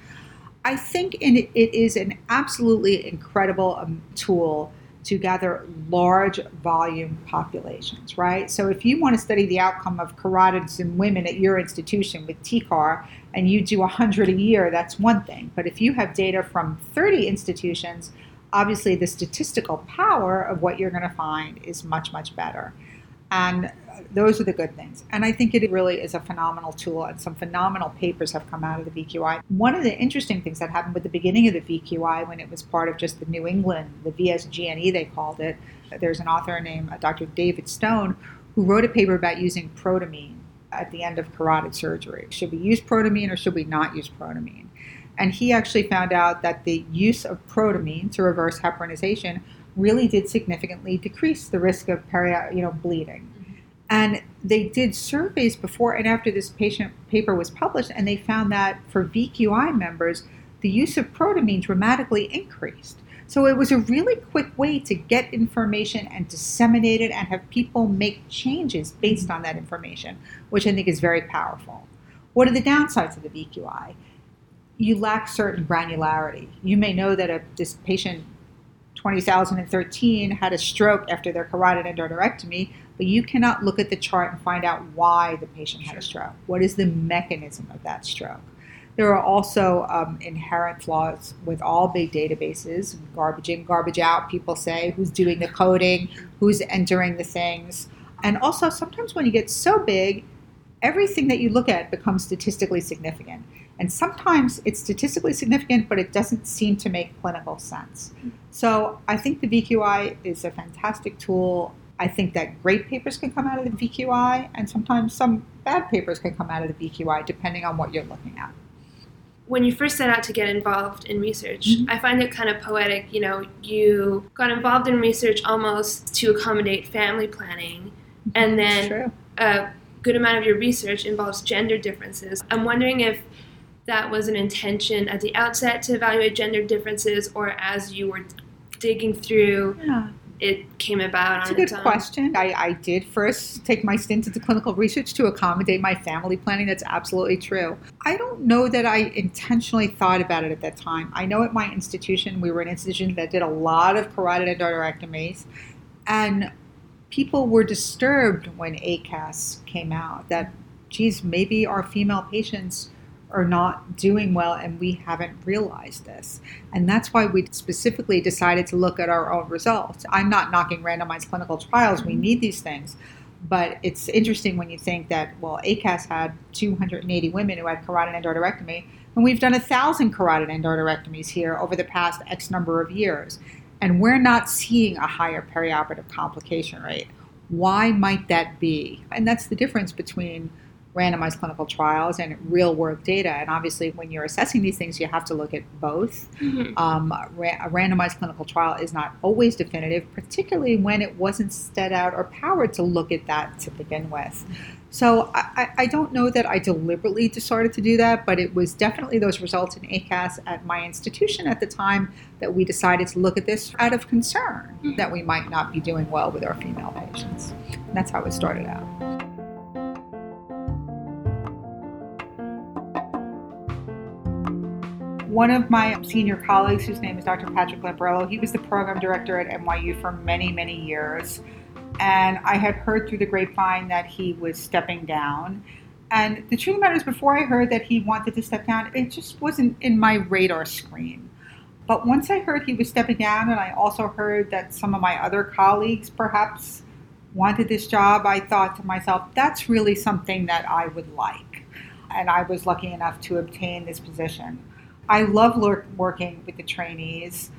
I 0.65 0.75
think 0.75 1.13
it 1.21 1.77
is 1.77 1.95
an 1.95 2.17
absolutely 2.27 3.07
incredible 3.07 3.75
um, 3.75 4.01
tool 4.15 4.73
to 5.03 5.19
gather 5.19 5.63
large 5.91 6.39
volume 6.63 7.19
populations, 7.27 8.17
right? 8.17 8.49
So 8.49 8.69
if 8.69 8.83
you 8.83 8.99
want 8.99 9.15
to 9.15 9.21
study 9.21 9.45
the 9.45 9.59
outcome 9.59 9.99
of 9.99 10.15
carotids 10.17 10.79
in 10.79 10.97
women 10.97 11.27
at 11.27 11.35
your 11.35 11.59
institution 11.59 12.25
with 12.25 12.41
TCAR 12.41 13.05
and 13.35 13.47
you 13.47 13.61
do 13.61 13.77
100 13.77 14.27
a 14.27 14.31
year, 14.31 14.71
that's 14.71 14.99
one 14.99 15.23
thing. 15.25 15.51
But 15.55 15.67
if 15.67 15.79
you 15.79 15.93
have 15.93 16.15
data 16.15 16.41
from 16.41 16.77
30 16.95 17.27
institutions, 17.27 18.11
obviously 18.51 18.95
the 18.95 19.05
statistical 19.05 19.85
power 19.87 20.41
of 20.41 20.63
what 20.63 20.79
you're 20.79 20.89
going 20.89 21.07
to 21.07 21.15
find 21.15 21.63
is 21.63 21.83
much, 21.83 22.11
much 22.11 22.35
better. 22.35 22.73
And 23.29 23.71
those 24.11 24.39
are 24.39 24.43
the 24.43 24.53
good 24.53 24.75
things. 24.75 25.03
And 25.11 25.25
I 25.25 25.31
think 25.31 25.53
it 25.53 25.69
really 25.71 26.01
is 26.01 26.13
a 26.13 26.19
phenomenal 26.19 26.71
tool, 26.73 27.05
and 27.05 27.19
some 27.19 27.35
phenomenal 27.35 27.89
papers 27.89 28.31
have 28.31 28.49
come 28.49 28.63
out 28.63 28.79
of 28.79 28.93
the 28.93 29.03
VQI. 29.03 29.41
One 29.49 29.75
of 29.75 29.83
the 29.83 29.97
interesting 29.97 30.41
things 30.41 30.59
that 30.59 30.69
happened 30.69 30.93
with 30.93 31.03
the 31.03 31.09
beginning 31.09 31.47
of 31.47 31.53
the 31.53 31.61
VQI, 31.61 32.27
when 32.27 32.39
it 32.39 32.49
was 32.49 32.61
part 32.61 32.89
of 32.89 32.97
just 32.97 33.19
the 33.19 33.25
New 33.25 33.47
England, 33.47 33.91
the 34.03 34.11
VSGNE, 34.11 34.93
they 34.93 35.05
called 35.05 35.39
it, 35.39 35.57
there's 35.99 36.19
an 36.19 36.27
author 36.27 36.59
named 36.59 36.91
uh, 36.91 36.97
Dr. 36.97 37.25
David 37.25 37.69
Stone 37.69 38.15
who 38.55 38.63
wrote 38.63 38.85
a 38.85 38.89
paper 38.89 39.15
about 39.15 39.39
using 39.39 39.69
protamine 39.69 40.37
at 40.71 40.91
the 40.91 41.03
end 41.03 41.19
of 41.19 41.33
carotid 41.35 41.75
surgery. 41.75 42.27
Should 42.29 42.51
we 42.51 42.57
use 42.57 42.81
protamine 42.81 43.31
or 43.31 43.37
should 43.37 43.53
we 43.53 43.63
not 43.63 43.95
use 43.95 44.09
protamine? 44.09 44.67
And 45.17 45.33
he 45.33 45.53
actually 45.53 45.83
found 45.83 46.11
out 46.11 46.41
that 46.41 46.65
the 46.65 46.85
use 46.91 47.25
of 47.25 47.45
protamine 47.47 48.11
to 48.13 48.23
reverse 48.23 48.59
heparinization 48.59 49.41
really 49.75 50.07
did 50.07 50.29
significantly 50.29 50.97
decrease 50.97 51.47
the 51.47 51.59
risk 51.59 51.89
of 51.89 52.07
peri, 52.09 52.55
you 52.55 52.61
know, 52.61 52.71
bleeding. 52.71 53.31
And 53.89 54.23
they 54.43 54.67
did 54.67 54.95
surveys 54.95 55.55
before 55.55 55.93
and 55.93 56.07
after 56.07 56.31
this 56.31 56.49
patient 56.49 56.93
paper 57.09 57.35
was 57.35 57.51
published, 57.51 57.91
and 57.93 58.07
they 58.07 58.17
found 58.17 58.51
that 58.51 58.79
for 58.89 59.05
VQI 59.05 59.77
members, 59.77 60.23
the 60.61 60.69
use 60.69 60.97
of 60.97 61.13
protamine 61.13 61.61
dramatically 61.61 62.33
increased. 62.33 62.99
So 63.27 63.45
it 63.47 63.57
was 63.57 63.71
a 63.71 63.77
really 63.77 64.17
quick 64.17 64.55
way 64.57 64.79
to 64.79 64.95
get 64.95 65.33
information 65.33 66.07
and 66.07 66.27
disseminate 66.27 67.01
it 67.01 67.11
and 67.11 67.27
have 67.27 67.49
people 67.49 67.87
make 67.87 68.27
changes 68.29 68.91
based 68.91 69.31
on 69.31 69.41
that 69.41 69.57
information, 69.57 70.17
which 70.49 70.67
I 70.67 70.73
think 70.73 70.87
is 70.87 70.99
very 70.99 71.21
powerful. 71.21 71.87
What 72.33 72.47
are 72.47 72.53
the 72.53 72.61
downsides 72.61 73.17
of 73.17 73.23
the 73.23 73.29
VQI? 73.29 73.95
You 74.77 74.97
lack 74.97 75.27
certain 75.27 75.65
granularity. 75.65 76.49
You 76.63 76.77
may 76.77 76.93
know 76.93 77.15
that 77.15 77.29
a, 77.29 77.41
this 77.57 77.75
patient 77.85 78.23
2013 78.95 80.31
had 80.31 80.53
a 80.53 80.57
stroke 80.57 81.09
after 81.09 81.31
their 81.31 81.45
carotid 81.45 81.85
endarterectomy, 81.85 82.71
but 82.97 83.05
you 83.05 83.23
cannot 83.23 83.63
look 83.63 83.79
at 83.79 83.89
the 83.89 83.95
chart 83.95 84.31
and 84.31 84.41
find 84.41 84.63
out 84.63 84.81
why 84.93 85.35
the 85.37 85.47
patient 85.47 85.83
had 85.83 85.97
a 85.97 86.01
stroke. 86.01 86.33
What 86.47 86.61
is 86.61 86.75
the 86.75 86.85
mechanism 86.85 87.69
of 87.73 87.83
that 87.83 88.05
stroke? 88.05 88.41
There 88.95 89.13
are 89.13 89.21
also 89.21 89.85
um, 89.89 90.17
inherent 90.21 90.83
flaws 90.83 91.33
with 91.43 91.61
all 91.61 91.89
big 91.89 92.11
databases 92.11 92.97
garbage 93.13 93.49
in, 93.49 93.65
garbage 93.65 93.99
out, 93.99 94.29
people 94.29 94.55
say, 94.55 94.93
who's 94.95 95.09
doing 95.09 95.39
the 95.39 95.49
coding, 95.49 96.07
who's 96.39 96.61
entering 96.69 97.17
the 97.17 97.23
things. 97.23 97.89
And 98.23 98.37
also, 98.37 98.69
sometimes 98.69 99.13
when 99.13 99.25
you 99.25 99.31
get 99.31 99.49
so 99.49 99.79
big, 99.79 100.23
everything 100.81 101.27
that 101.27 101.39
you 101.39 101.49
look 101.49 101.67
at 101.67 101.91
becomes 101.91 102.23
statistically 102.23 102.79
significant. 102.79 103.43
And 103.79 103.91
sometimes 103.91 104.61
it's 104.63 104.79
statistically 104.79 105.33
significant, 105.33 105.89
but 105.89 105.99
it 105.99 106.13
doesn't 106.13 106.47
seem 106.47 106.77
to 106.77 106.89
make 106.89 107.19
clinical 107.21 107.59
sense. 107.59 108.13
So 108.51 109.01
I 109.07 109.17
think 109.17 109.41
the 109.41 109.47
VQI 109.47 110.15
is 110.23 110.45
a 110.45 110.51
fantastic 110.51 111.17
tool. 111.17 111.75
I 111.99 112.07
think 112.07 112.33
that 112.33 112.61
great 112.61 112.87
papers 112.89 113.17
can 113.17 113.31
come 113.31 113.47
out 113.47 113.65
of 113.65 113.65
the 113.65 113.87
VQI, 113.87 114.49
and 114.53 114.69
sometimes 114.69 115.13
some 115.13 115.45
bad 115.63 115.89
papers 115.89 116.19
can 116.19 116.35
come 116.35 116.49
out 116.49 116.63
of 116.63 116.77
the 116.77 116.89
VQI, 116.89 117.25
depending 117.25 117.63
on 117.63 117.77
what 117.77 117.93
you're 117.93 118.03
looking 118.03 118.37
at 118.37 118.53
when 119.47 119.63
you 119.63 119.71
first 119.71 119.97
set 119.97 120.09
out 120.09 120.23
to 120.23 120.33
get 120.33 120.49
involved 120.49 121.05
in 121.05 121.19
research, 121.19 121.69
mm-hmm. 121.69 121.89
I 121.89 121.99
find 121.99 122.21
it 122.21 122.31
kind 122.31 122.49
of 122.49 122.61
poetic. 122.61 123.13
You 123.13 123.21
know, 123.21 123.45
you 123.61 124.29
got 124.33 124.51
involved 124.51 124.87
in 124.87 124.99
research 124.99 125.43
almost 125.45 126.13
to 126.15 126.31
accommodate 126.31 126.87
family 126.87 127.27
planning, 127.27 127.91
and 128.33 128.57
then 128.57 129.11
a 129.37 129.69
good 130.01 130.15
amount 130.15 130.39
of 130.39 130.45
your 130.45 130.57
research 130.57 131.05
involves 131.05 131.41
gender 131.41 131.77
differences. 131.77 132.43
I'm 132.49 132.63
wondering 132.63 133.01
if 133.01 133.21
that 133.85 134.09
was 134.09 134.27
an 134.27 134.35
intention 134.35 135.07
at 135.07 135.21
the 135.21 135.35
outset 135.35 135.83
to 135.83 135.93
evaluate 135.93 136.35
gender 136.35 136.63
differences, 136.63 137.29
or 137.35 137.49
as 137.49 137.93
you 137.93 138.09
were 138.09 138.25
digging 138.79 139.13
through, 139.13 139.79
yeah 139.83 140.09
it 140.39 140.77
came 140.79 140.99
about 140.99 141.41
It's 141.41 141.51
a 141.51 141.53
good 141.53 141.81
question. 141.81 142.35
I, 142.35 142.53
I 142.53 142.73
did 142.73 143.05
first 143.05 143.65
take 143.65 143.83
my 143.83 143.95
stint 143.95 144.27
into 144.27 144.39
clinical 144.39 144.75
research 144.75 145.13
to 145.13 145.27
accommodate 145.27 145.79
my 145.79 145.95
family 145.95 146.35
planning. 146.35 146.67
That's 146.67 146.83
absolutely 146.85 147.37
true. 147.37 147.77
I 148.03 148.17
don't 148.17 148.41
know 148.41 148.67
that 148.67 148.85
I 148.85 148.97
intentionally 149.15 149.87
thought 149.87 150.21
about 150.21 150.43
it 150.43 150.51
at 150.51 150.61
that 150.61 150.75
time. 150.75 151.11
I 151.13 151.25
know 151.25 151.43
at 151.43 151.53
my 151.53 151.71
institution, 151.71 152.41
we 152.41 152.51
were 152.51 152.61
an 152.61 152.67
institution 152.67 153.15
that 153.15 153.31
did 153.31 153.41
a 153.41 153.47
lot 153.47 153.95
of 153.95 154.13
carotid 154.13 154.57
endarterectomies, 154.57 155.45
and 156.07 156.51
people 157.09 157.47
were 157.47 157.63
disturbed 157.63 158.47
when 158.57 158.75
ACAS 158.75 159.65
came 159.65 159.93
out 159.93 160.27
that, 160.27 160.51
geez, 160.89 161.23
maybe 161.23 161.65
our 161.65 161.81
female 161.81 162.27
patients 162.29 162.89
are 163.35 163.45
not 163.45 163.97
doing 163.97 164.33
well 164.33 164.53
and 164.53 164.79
we 164.79 164.93
haven't 164.93 165.37
realized 165.45 166.05
this. 166.05 166.39
And 166.73 166.87
that's 166.87 167.13
why 167.13 167.25
we 167.25 167.47
specifically 167.51 168.21
decided 168.21 168.65
to 168.67 168.77
look 168.77 168.99
at 168.99 169.09
our 169.09 169.31
own 169.31 169.49
results. 169.49 170.05
I'm 170.09 170.29
not 170.29 170.51
knocking 170.51 170.81
randomized 170.81 171.29
clinical 171.29 171.57
trials, 171.57 172.03
we 172.03 172.13
mm-hmm. 172.13 172.21
need 172.21 172.41
these 172.41 172.61
things. 172.61 172.95
But 173.47 173.77
it's 173.83 174.09
interesting 174.09 174.57
when 174.57 174.71
you 174.71 174.79
think 174.79 175.09
that, 175.09 175.39
well, 175.39 175.59
ACAS 175.63 176.07
had 176.07 176.33
280 176.53 177.29
women 177.29 177.59
who 177.59 177.67
had 177.67 177.85
carotid 177.85 178.15
endarterectomy, 178.15 178.85
and 179.15 179.23
we've 179.23 179.39
done 179.39 179.53
a 179.53 179.59
thousand 179.59 180.13
carotid 180.13 180.49
endarterectomies 180.49 181.27
here 181.27 181.55
over 181.57 181.75
the 181.75 181.83
past 181.83 182.21
X 182.27 182.49
number 182.49 182.81
of 182.81 182.89
years. 182.89 183.37
And 183.81 184.01
we're 184.01 184.17
not 184.17 184.49
seeing 184.49 184.97
a 184.97 185.05
higher 185.05 185.47
perioperative 185.53 186.09
complication 186.09 186.81
rate. 186.81 187.07
Why 187.49 187.91
might 187.91 188.29
that 188.29 188.59
be? 188.59 189.03
And 189.11 189.27
that's 189.27 189.45
the 189.45 189.55
difference 189.55 189.91
between 189.91 190.49
randomized 190.95 191.39
clinical 191.39 191.65
trials 191.65 192.19
and 192.19 192.37
real 192.49 192.73
world 192.73 193.03
data. 193.03 193.29
And 193.29 193.49
obviously, 193.49 193.91
when 193.91 194.11
you're 194.11 194.23
assessing 194.23 194.61
these 194.61 194.77
things, 194.77 194.99
you 194.99 195.07
have 195.07 195.25
to 195.25 195.33
look 195.33 195.53
at 195.53 195.63
both. 195.81 196.31
Mm-hmm. 196.39 196.77
Um, 196.77 197.11
a 197.11 197.69
randomized 197.69 198.17
clinical 198.17 198.45
trial 198.45 198.81
is 198.81 198.93
not 198.93 199.15
always 199.21 199.55
definitive, 199.55 200.11
particularly 200.13 200.77
when 200.77 201.01
it 201.01 201.15
wasn't 201.17 201.51
set 201.51 201.91
out 201.91 202.13
or 202.13 202.23
powered 202.25 202.73
to 202.73 202.83
look 202.83 203.11
at 203.11 203.27
that 203.27 203.59
to 203.59 203.71
begin 203.71 204.09
with. 204.09 204.45
So 204.89 205.29
I, 205.35 205.71
I 205.77 205.85
don't 205.87 206.13
know 206.13 206.29
that 206.29 206.45
I 206.45 206.57
deliberately 206.57 207.27
decided 207.27 207.73
to 207.73 207.81
do 207.81 207.97
that, 207.97 208.25
but 208.25 208.39
it 208.39 208.55
was 208.55 208.73
definitely 208.73 209.19
those 209.19 209.41
results 209.41 209.75
in 209.75 209.83
ACAS 209.83 210.39
at 210.45 210.65
my 210.65 210.85
institution 210.85 211.47
at 211.47 211.59
the 211.59 211.65
time 211.67 212.13
that 212.39 212.53
we 212.53 212.63
decided 212.63 213.09
to 213.09 213.19
look 213.19 213.37
at 213.37 213.45
this 213.45 213.75
out 213.79 213.91
of 213.91 214.07
concern 214.07 214.73
mm-hmm. 214.77 214.95
that 214.95 215.11
we 215.11 215.21
might 215.21 215.49
not 215.49 215.73
be 215.73 215.81
doing 215.81 216.09
well 216.09 216.31
with 216.31 216.45
our 216.45 216.53
female 216.55 216.93
patients. 217.11 217.53
And 217.73 217.93
that's 217.93 218.11
how 218.11 218.23
it 218.23 218.31
started 218.31 218.67
out. 218.67 219.14
One 225.35 225.51
of 225.51 225.69
my 225.69 226.01
senior 226.01 226.37
colleagues, 226.37 226.85
whose 226.85 227.01
name 227.01 227.17
is 227.19 227.25
Dr. 227.25 227.47
Patrick 227.47 227.81
Lamparello, 227.81 228.29
he 228.29 228.39
was 228.39 228.53
the 228.53 228.57
program 228.57 229.01
director 229.01 229.37
at 229.37 229.47
NYU 229.59 229.99
for 229.99 230.13
many, 230.13 230.49
many 230.49 230.79
years. 230.81 231.41
And 231.99 232.39
I 232.45 232.55
had 232.55 232.75
heard 232.75 233.09
through 233.09 233.17
the 233.17 233.25
grapevine 233.25 233.89
that 233.89 234.05
he 234.05 234.31
was 234.31 234.57
stepping 234.57 235.05
down. 235.05 235.61
And 236.09 236.49
the 236.49 236.55
truth 236.55 236.75
of 236.75 236.79
the 236.79 236.85
matter 236.85 236.95
is, 236.95 237.03
before 237.03 237.37
I 237.37 237.43
heard 237.43 237.69
that 237.71 237.81
he 237.81 237.99
wanted 237.99 238.33
to 238.35 238.41
step 238.41 238.65
down, 238.65 238.89
it 238.95 239.11
just 239.11 239.41
wasn't 239.41 239.75
in 239.81 239.99
my 239.99 240.13
radar 240.13 240.63
screen. 240.63 241.29
But 241.85 242.07
once 242.07 242.29
I 242.29 242.39
heard 242.39 242.63
he 242.63 242.73
was 242.73 242.87
stepping 242.87 243.17
down, 243.17 243.49
and 243.49 243.59
I 243.59 243.71
also 243.71 244.07
heard 244.07 244.51
that 244.51 244.73
some 244.73 244.95
of 244.95 245.01
my 245.01 245.21
other 245.21 245.43
colleagues 245.43 246.09
perhaps 246.09 246.83
wanted 247.33 247.67
this 247.67 247.87
job, 247.87 248.25
I 248.25 248.39
thought 248.39 248.77
to 248.77 248.85
myself, 248.85 249.23
that's 249.35 249.67
really 249.67 249.95
something 249.95 250.45
that 250.45 250.65
I 250.69 250.87
would 250.87 251.13
like. 251.13 251.65
And 252.09 252.29
I 252.29 252.43
was 252.43 252.65
lucky 252.65 252.93
enough 252.93 253.19
to 253.23 253.39
obtain 253.39 253.85
this 253.85 253.99
position. 253.99 254.63
I 255.07 255.23
love 255.23 255.61
working 255.97 256.43
with 256.45 256.57
the 256.57 256.63
trainees. 256.63 257.51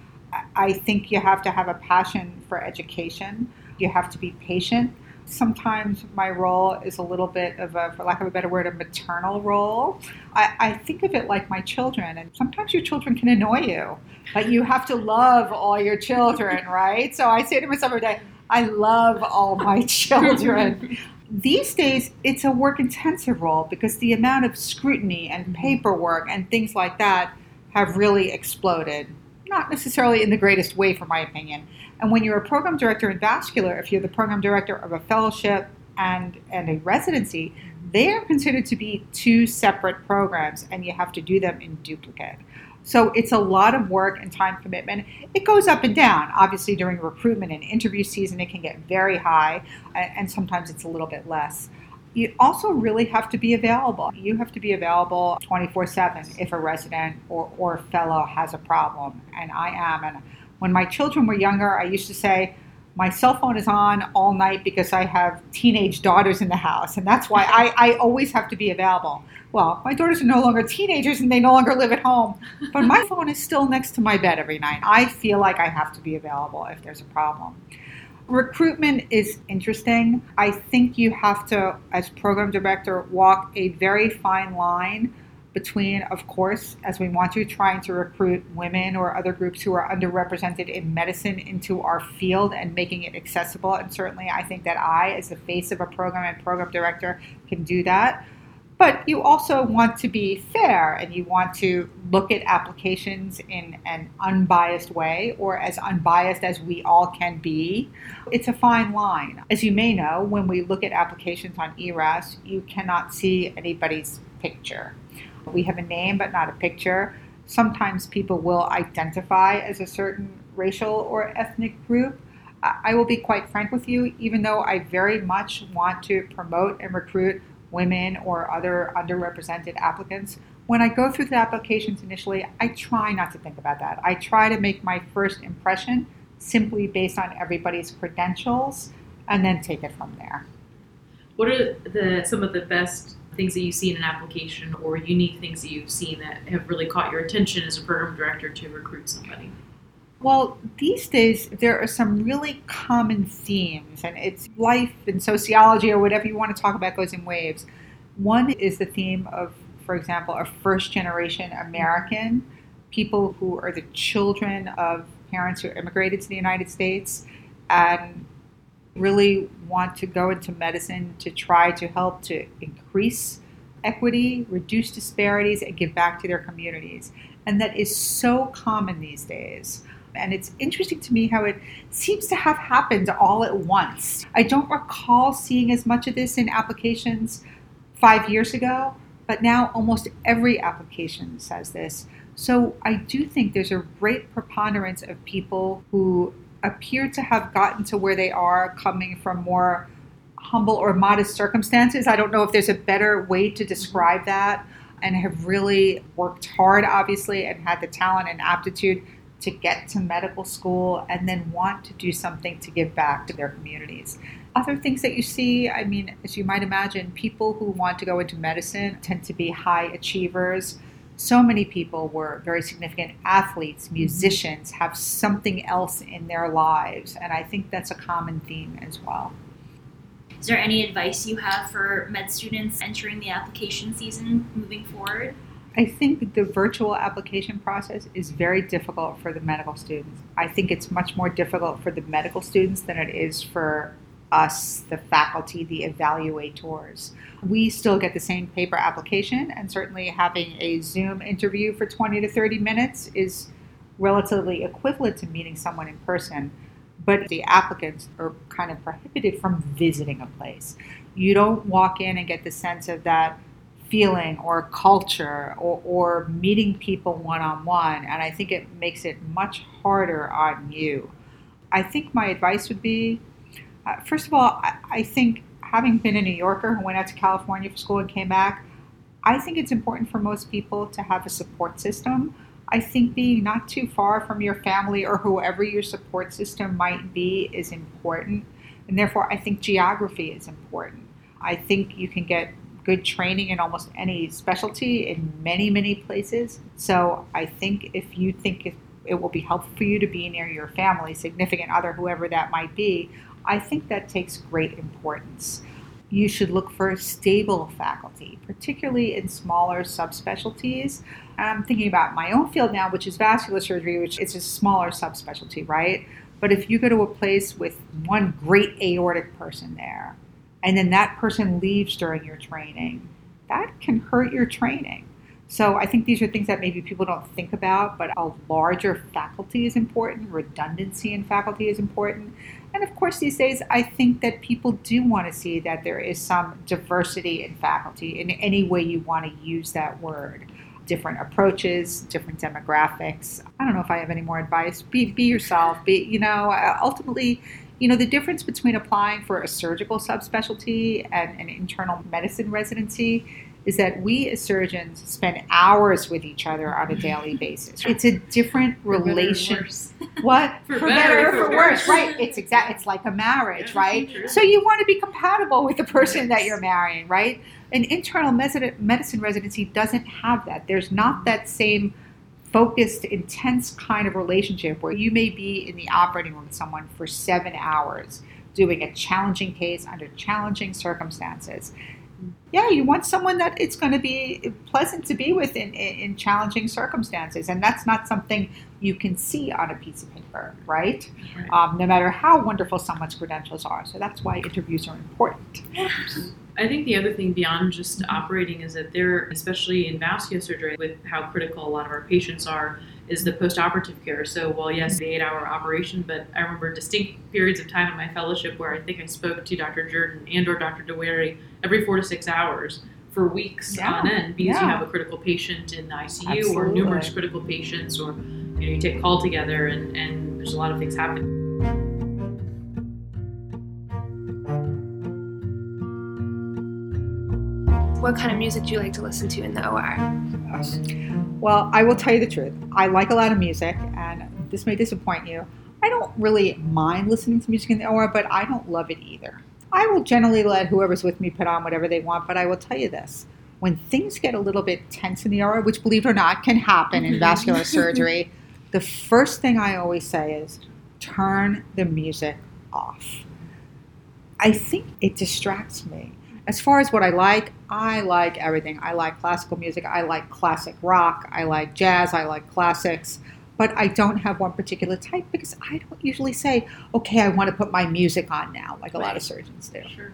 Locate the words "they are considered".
37.93-38.65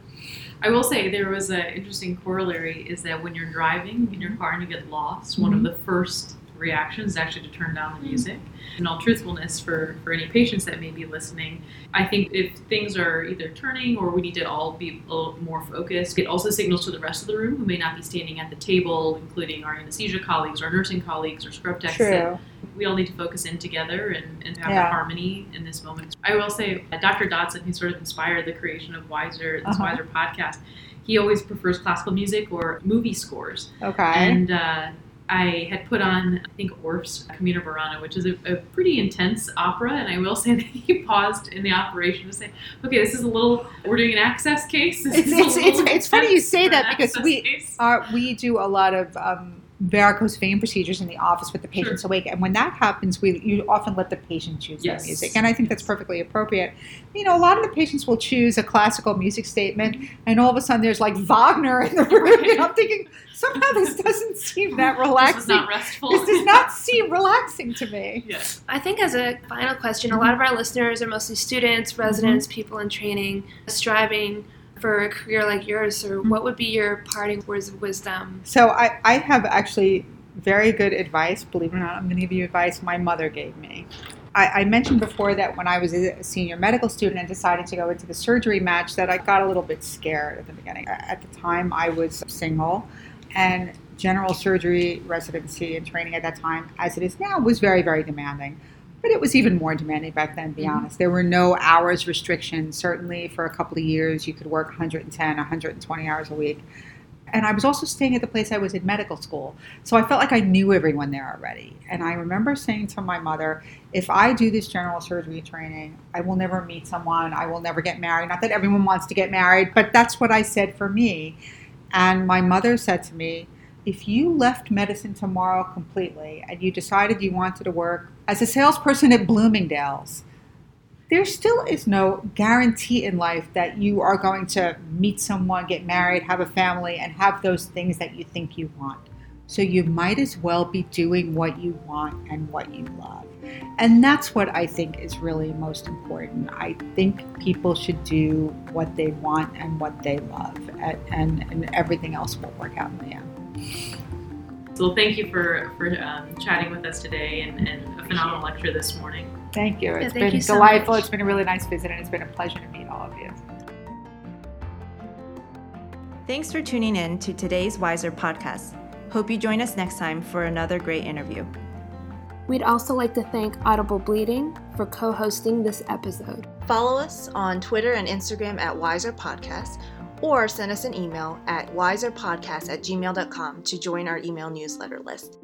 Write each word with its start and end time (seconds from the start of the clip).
I 0.62 0.70
will 0.70 0.84
say 0.84 1.10
there 1.10 1.28
was 1.28 1.50
an 1.50 1.66
interesting 1.66 2.16
corollary 2.18 2.82
is 2.88 3.02
that 3.02 3.22
when 3.22 3.34
you're 3.34 3.50
driving 3.50 4.08
in 4.12 4.20
your 4.20 4.36
car 4.36 4.52
and 4.52 4.62
you 4.62 4.68
get 4.68 4.88
lost, 4.88 5.32
mm-hmm. 5.32 5.42
one 5.42 5.52
of 5.52 5.58
mm-hmm. 5.58 5.66
the 5.66 5.74
first 5.74 6.36
reactions 6.62 7.12
is 7.12 7.16
actually 7.18 7.46
to 7.48 7.52
turn 7.52 7.74
down 7.74 7.92
the 7.92 7.98
mm-hmm. 7.98 8.08
music. 8.08 8.38
In 8.78 8.86
all 8.86 8.98
truthfulness, 8.98 9.60
for, 9.60 9.96
for 10.02 10.12
any 10.12 10.28
patients 10.28 10.64
that 10.64 10.80
may 10.80 10.90
be 10.90 11.04
listening, 11.04 11.62
I 11.92 12.06
think 12.06 12.30
if 12.32 12.56
things 12.70 12.96
are 12.96 13.24
either 13.24 13.48
turning 13.50 13.98
or 13.98 14.08
we 14.10 14.22
need 14.22 14.34
to 14.34 14.44
all 14.44 14.72
be 14.72 15.02
a 15.06 15.10
little 15.10 15.36
more 15.42 15.62
focused, 15.66 16.18
it 16.18 16.26
also 16.26 16.48
signals 16.48 16.84
to 16.86 16.90
the 16.90 17.00
rest 17.00 17.22
of 17.22 17.26
the 17.26 17.36
room 17.36 17.56
who 17.56 17.66
may 17.66 17.76
not 17.76 17.96
be 17.96 18.02
standing 18.02 18.40
at 18.40 18.48
the 18.48 18.56
table, 18.56 19.16
including 19.16 19.64
our 19.64 19.74
anesthesia 19.74 20.20
colleagues, 20.20 20.62
our 20.62 20.70
nursing 20.70 21.02
colleagues, 21.02 21.44
or 21.44 21.52
scrub 21.52 21.80
techs. 21.80 21.96
True. 21.96 22.38
We 22.76 22.86
all 22.86 22.94
need 22.94 23.08
to 23.08 23.12
focus 23.12 23.44
in 23.44 23.58
together 23.58 24.10
and, 24.10 24.42
and 24.46 24.56
have 24.56 24.70
yeah. 24.70 24.90
harmony 24.90 25.46
in 25.52 25.64
this 25.64 25.82
moment. 25.82 26.16
I 26.24 26.34
will 26.36 26.48
say, 26.48 26.86
uh, 26.92 26.98
Dr. 26.98 27.28
Dodson, 27.28 27.62
who 27.64 27.72
sort 27.74 27.92
of 27.92 27.98
inspired 27.98 28.46
the 28.46 28.52
creation 28.52 28.94
of 28.94 29.10
Wiser, 29.10 29.58
this 29.58 29.74
uh-huh. 29.74 29.84
Wiser 29.90 30.04
podcast, 30.04 30.58
he 31.04 31.18
always 31.18 31.42
prefers 31.42 31.78
classical 31.78 32.12
music 32.12 32.52
or 32.52 32.80
movie 32.84 33.12
scores. 33.12 33.70
Okay. 33.82 34.02
And 34.02 34.50
uh, 34.50 34.92
I 35.28 35.68
had 35.70 35.86
put 35.86 36.02
on, 36.02 36.40
I 36.44 36.48
think, 36.56 36.72
Orff's 36.84 37.24
Carmina 37.24 37.60
Burana, 37.60 38.00
which 38.00 38.16
is 38.16 38.26
a, 38.26 38.32
a, 38.44 38.56
pretty 38.56 39.00
intense 39.00 39.48
opera. 39.56 39.92
And 39.92 40.12
I 40.12 40.18
will 40.18 40.36
say 40.44 40.54
that 40.56 40.64
he 40.64 41.02
paused 41.02 41.48
in 41.48 41.62
the 41.62 41.72
operation 41.72 42.26
to 42.26 42.32
say, 42.32 42.50
okay, 42.84 42.98
this 42.98 43.14
is 43.14 43.22
a 43.22 43.28
little, 43.28 43.66
we're 43.84 43.96
doing 43.96 44.12
an 44.12 44.18
access 44.18 44.66
case. 44.66 45.04
This 45.04 45.16
it's, 45.16 45.30
it's, 45.32 45.56
it's, 45.56 45.90
it's 45.90 46.06
funny 46.06 46.32
you 46.32 46.40
say 46.40 46.68
that 46.68 46.94
because 46.96 47.16
we, 47.22 47.64
are, 47.78 48.06
we 48.12 48.34
do 48.34 48.58
a 48.58 48.66
lot 48.66 48.94
of 48.94 49.16
um, 49.16 49.61
varicose 49.82 50.36
vein 50.36 50.60
procedures 50.60 51.00
in 51.00 51.08
the 51.08 51.16
office 51.16 51.52
with 51.52 51.60
the 51.60 51.68
patients 51.68 52.02
sure. 52.02 52.08
awake. 52.08 52.26
And 52.26 52.40
when 52.40 52.52
that 52.52 52.72
happens, 52.74 53.20
we 53.20 53.40
you 53.40 53.64
often 53.68 53.96
let 53.96 54.10
the 54.10 54.16
patient 54.16 54.60
choose 54.60 54.84
yes. 54.84 55.02
their 55.02 55.08
music. 55.08 55.36
And 55.36 55.46
I 55.46 55.52
think 55.52 55.68
that's 55.68 55.82
perfectly 55.82 56.20
appropriate. 56.20 56.72
You 57.14 57.24
know, 57.24 57.36
a 57.36 57.38
lot 57.38 57.56
of 57.56 57.64
the 57.64 57.70
patients 57.70 58.06
will 58.06 58.16
choose 58.16 58.58
a 58.58 58.62
classical 58.62 59.16
music 59.16 59.44
statement, 59.44 59.96
and 60.26 60.38
all 60.38 60.50
of 60.50 60.56
a 60.56 60.60
sudden 60.60 60.82
there's 60.82 61.00
like 61.00 61.16
Wagner 61.16 61.82
in 61.82 61.96
the 61.96 62.04
room. 62.04 62.22
Right. 62.22 62.50
And 62.50 62.60
I'm 62.60 62.74
thinking, 62.74 63.08
somehow 63.34 63.72
this 63.72 63.96
doesn't 63.96 64.36
seem 64.36 64.76
that 64.76 64.98
relaxing. 64.98 65.34
This 65.34 65.42
is 65.42 65.48
not 65.48 65.68
restful. 65.68 66.10
This 66.10 66.26
does 66.26 66.44
not 66.44 66.72
seem 66.72 67.10
relaxing 67.10 67.74
to 67.74 67.86
me. 67.86 68.24
Yes. 68.26 68.62
I 68.68 68.78
think 68.78 69.00
as 69.00 69.16
a 69.16 69.38
final 69.48 69.74
question, 69.74 70.12
a 70.12 70.18
lot 70.18 70.32
of 70.32 70.40
our 70.40 70.54
listeners 70.54 71.02
are 71.02 71.08
mostly 71.08 71.34
students, 71.34 71.98
residents, 71.98 72.46
mm-hmm. 72.46 72.54
people 72.54 72.78
in 72.78 72.88
training, 72.88 73.44
striving 73.66 74.44
for 74.82 75.04
a 75.04 75.08
career 75.08 75.46
like 75.46 75.66
yours, 75.66 76.04
or 76.04 76.18
mm-hmm. 76.18 76.28
what 76.28 76.44
would 76.44 76.56
be 76.56 76.66
your 76.66 77.04
parting 77.10 77.42
words 77.46 77.68
of 77.68 77.80
wisdom? 77.80 78.42
So 78.44 78.68
I, 78.68 79.00
I 79.04 79.14
have 79.14 79.46
actually 79.46 80.04
very 80.36 80.72
good 80.72 80.92
advice. 80.92 81.44
Believe 81.44 81.72
it 81.72 81.76
or 81.76 81.78
not, 81.78 81.94
I'm 81.94 82.04
going 82.04 82.16
to 82.16 82.20
give 82.20 82.32
you 82.32 82.44
advice 82.44 82.82
my 82.82 82.98
mother 82.98 83.30
gave 83.30 83.56
me. 83.56 83.86
I, 84.34 84.46
I, 84.46 84.64
mentioned 84.64 84.98
before 84.98 85.34
that 85.34 85.56
when 85.58 85.68
I 85.68 85.78
was 85.78 85.92
a 85.92 86.22
senior 86.24 86.56
medical 86.56 86.88
student 86.88 87.18
and 87.18 87.28
decided 87.28 87.66
to 87.66 87.76
go 87.76 87.90
into 87.90 88.06
the 88.06 88.14
surgery 88.14 88.60
match, 88.60 88.96
that 88.96 89.10
I 89.10 89.18
got 89.18 89.42
a 89.42 89.46
little 89.46 89.62
bit 89.62 89.84
scared 89.84 90.38
at 90.38 90.46
the 90.46 90.54
beginning. 90.54 90.88
At 90.88 91.20
the 91.20 91.28
time, 91.38 91.72
I 91.72 91.90
was 91.90 92.24
single, 92.26 92.88
and 93.34 93.72
general 93.98 94.34
surgery 94.34 95.02
residency 95.06 95.76
and 95.76 95.86
training 95.86 96.14
at 96.14 96.22
that 96.22 96.36
time, 96.36 96.70
as 96.78 96.96
it 96.96 97.02
is 97.02 97.20
now, 97.20 97.38
was 97.38 97.60
very, 97.60 97.82
very 97.82 98.02
demanding 98.02 98.58
but 99.02 99.10
it 99.10 99.20
was 99.20 99.34
even 99.34 99.58
more 99.58 99.74
demanding 99.74 100.12
back 100.12 100.36
then, 100.36 100.50
to 100.50 100.56
be 100.56 100.62
mm-hmm. 100.62 100.78
honest. 100.78 100.98
There 100.98 101.10
were 101.10 101.24
no 101.24 101.56
hours 101.58 102.06
restrictions. 102.06 102.76
Certainly, 102.76 103.28
for 103.28 103.44
a 103.44 103.50
couple 103.50 103.76
of 103.76 103.84
years, 103.84 104.26
you 104.26 104.32
could 104.32 104.46
work 104.46 104.68
110, 104.68 105.36
120 105.36 106.08
hours 106.08 106.30
a 106.30 106.34
week. 106.34 106.60
And 107.32 107.46
I 107.46 107.52
was 107.52 107.64
also 107.64 107.86
staying 107.86 108.14
at 108.14 108.20
the 108.20 108.26
place 108.26 108.52
I 108.52 108.58
was 108.58 108.74
in 108.74 108.84
medical 108.84 109.16
school. 109.16 109.56
So 109.84 109.96
I 109.96 110.02
felt 110.02 110.20
like 110.20 110.32
I 110.32 110.40
knew 110.40 110.72
everyone 110.72 111.10
there 111.10 111.34
already. 111.34 111.74
And 111.90 112.02
I 112.02 112.12
remember 112.12 112.54
saying 112.54 112.88
to 112.88 113.00
my 113.00 113.18
mother, 113.18 113.64
if 113.94 114.10
I 114.10 114.34
do 114.34 114.50
this 114.50 114.68
general 114.68 115.00
surgery 115.00 115.40
training, 115.40 115.98
I 116.14 116.20
will 116.20 116.36
never 116.36 116.62
meet 116.62 116.86
someone. 116.86 117.32
I 117.32 117.46
will 117.46 117.62
never 117.62 117.80
get 117.80 118.00
married. 118.00 118.28
Not 118.28 118.42
that 118.42 118.50
everyone 118.50 118.84
wants 118.84 119.06
to 119.06 119.14
get 119.14 119.30
married, 119.30 119.72
but 119.74 119.94
that's 119.94 120.20
what 120.20 120.30
I 120.30 120.42
said 120.42 120.76
for 120.76 120.90
me. 120.90 121.38
And 121.92 122.26
my 122.26 122.42
mother 122.42 122.76
said 122.76 123.02
to 123.04 123.14
me, 123.14 123.48
if 123.86 124.06
you 124.06 124.30
left 124.30 124.70
medicine 124.70 125.14
tomorrow 125.14 125.64
completely 125.64 126.44
and 126.48 126.62
you 126.62 126.70
decided 126.70 127.20
you 127.22 127.32
wanted 127.32 127.64
to 127.64 127.70
work 127.70 128.11
as 128.28 128.42
a 128.42 128.46
salesperson 128.46 129.12
at 129.12 129.26
Bloomingdale's, 129.26 130.22
there 131.10 131.24
still 131.24 131.62
is 131.64 131.86
no 131.86 132.22
guarantee 132.34 133.04
in 133.04 133.18
life 133.18 133.46
that 133.52 133.76
you 133.76 134.00
are 134.00 134.16
going 134.16 134.46
to 134.46 134.76
meet 134.92 135.20
someone, 135.20 135.66
get 135.66 135.84
married, 135.84 136.22
have 136.22 136.40
a 136.40 136.46
family, 136.46 136.96
and 136.96 137.12
have 137.12 137.42
those 137.42 137.66
things 137.66 137.98
that 137.98 138.14
you 138.14 138.24
think 138.24 138.56
you 138.56 138.70
want. 138.78 138.98
So 139.46 139.60
you 139.60 139.84
might 139.84 140.18
as 140.18 140.38
well 140.38 140.64
be 140.64 140.84
doing 140.84 141.34
what 141.34 141.58
you 141.58 141.78
want 141.86 142.30
and 142.30 142.48
what 142.50 142.74
you 142.74 142.86
love. 142.98 143.26
And 143.76 144.02
that's 144.02 144.34
what 144.34 144.48
I 144.54 144.66
think 144.66 145.00
is 145.00 145.18
really 145.18 145.52
most 145.52 145.86
important. 145.86 146.48
I 146.52 146.74
think 146.94 147.38
people 147.40 147.74
should 147.74 148.02
do 148.04 148.46
what 148.72 148.96
they 148.96 149.08
want 149.08 149.54
and 149.58 149.78
what 149.78 150.02
they 150.02 150.18
love, 150.18 150.56
and, 150.80 150.98
and, 151.10 151.42
and 151.50 151.74
everything 151.74 152.14
else 152.14 152.38
will 152.38 152.54
work 152.58 152.78
out 152.78 152.90
in 152.90 152.98
the 152.98 153.14
end. 153.16 153.98
So 154.74 154.94
thank 154.94 155.18
you 155.18 155.30
for, 155.30 155.70
for 155.76 156.02
um, 156.02 156.36
chatting 156.38 156.70
with 156.70 156.84
us 156.86 157.02
today 157.02 157.42
and, 157.42 157.68
and, 157.68 158.00
a 158.00 158.04
phenomenal 158.04 158.42
lecture 158.42 158.72
this 158.72 158.96
morning. 158.98 159.28
Thank 159.52 159.82
you. 159.82 159.94
It's 159.94 160.14
yeah, 160.14 160.30
been 160.30 160.34
you 160.34 160.42
delightful. 160.42 160.94
So 160.94 160.98
it's 160.98 161.10
been 161.10 161.20
a 161.20 161.24
really 161.26 161.44
nice 161.44 161.66
visit 161.66 161.90
and 161.90 162.00
it's 162.00 162.08
been 162.08 162.22
a 162.22 162.26
pleasure 162.26 162.58
to 162.58 162.68
meet 162.68 162.88
all 162.88 163.10
of 163.10 163.18
you. 163.18 163.32
Thanks 166.26 166.50
for 166.50 166.62
tuning 166.62 166.96
in 166.96 167.18
to 167.18 167.34
today's 167.34 167.78
Wiser 167.78 168.10
podcast. 168.10 168.74
Hope 169.10 169.28
you 169.28 169.36
join 169.36 169.60
us 169.60 169.76
next 169.76 169.98
time 169.98 170.22
for 170.22 170.44
another 170.44 170.78
great 170.78 171.04
interview. 171.04 171.44
We'd 172.48 172.62
also 172.62 172.94
like 172.94 173.12
to 173.14 173.22
thank 173.24 173.54
Audible 173.66 173.98
Bleeding 173.98 174.56
for 174.74 174.86
co 174.86 175.12
hosting 175.12 175.62
this 175.62 175.82
episode. 175.88 176.46
Follow 176.66 176.98
us 176.98 177.28
on 177.34 177.60
Twitter 177.60 177.92
and 177.92 178.08
Instagram 178.08 178.58
at 178.58 178.76
Wiser 178.76 179.12
Podcast 179.12 179.80
or 180.22 180.48
send 180.48 180.72
us 180.72 180.84
an 180.84 180.94
email 180.94 181.38
at 181.46 181.72
wiserpodcast 181.74 182.70
at 182.70 182.80
gmail.com 182.80 183.62
to 183.62 183.78
join 183.78 184.08
our 184.08 184.18
email 184.18 184.48
newsletter 184.48 185.00
list. 185.00 185.38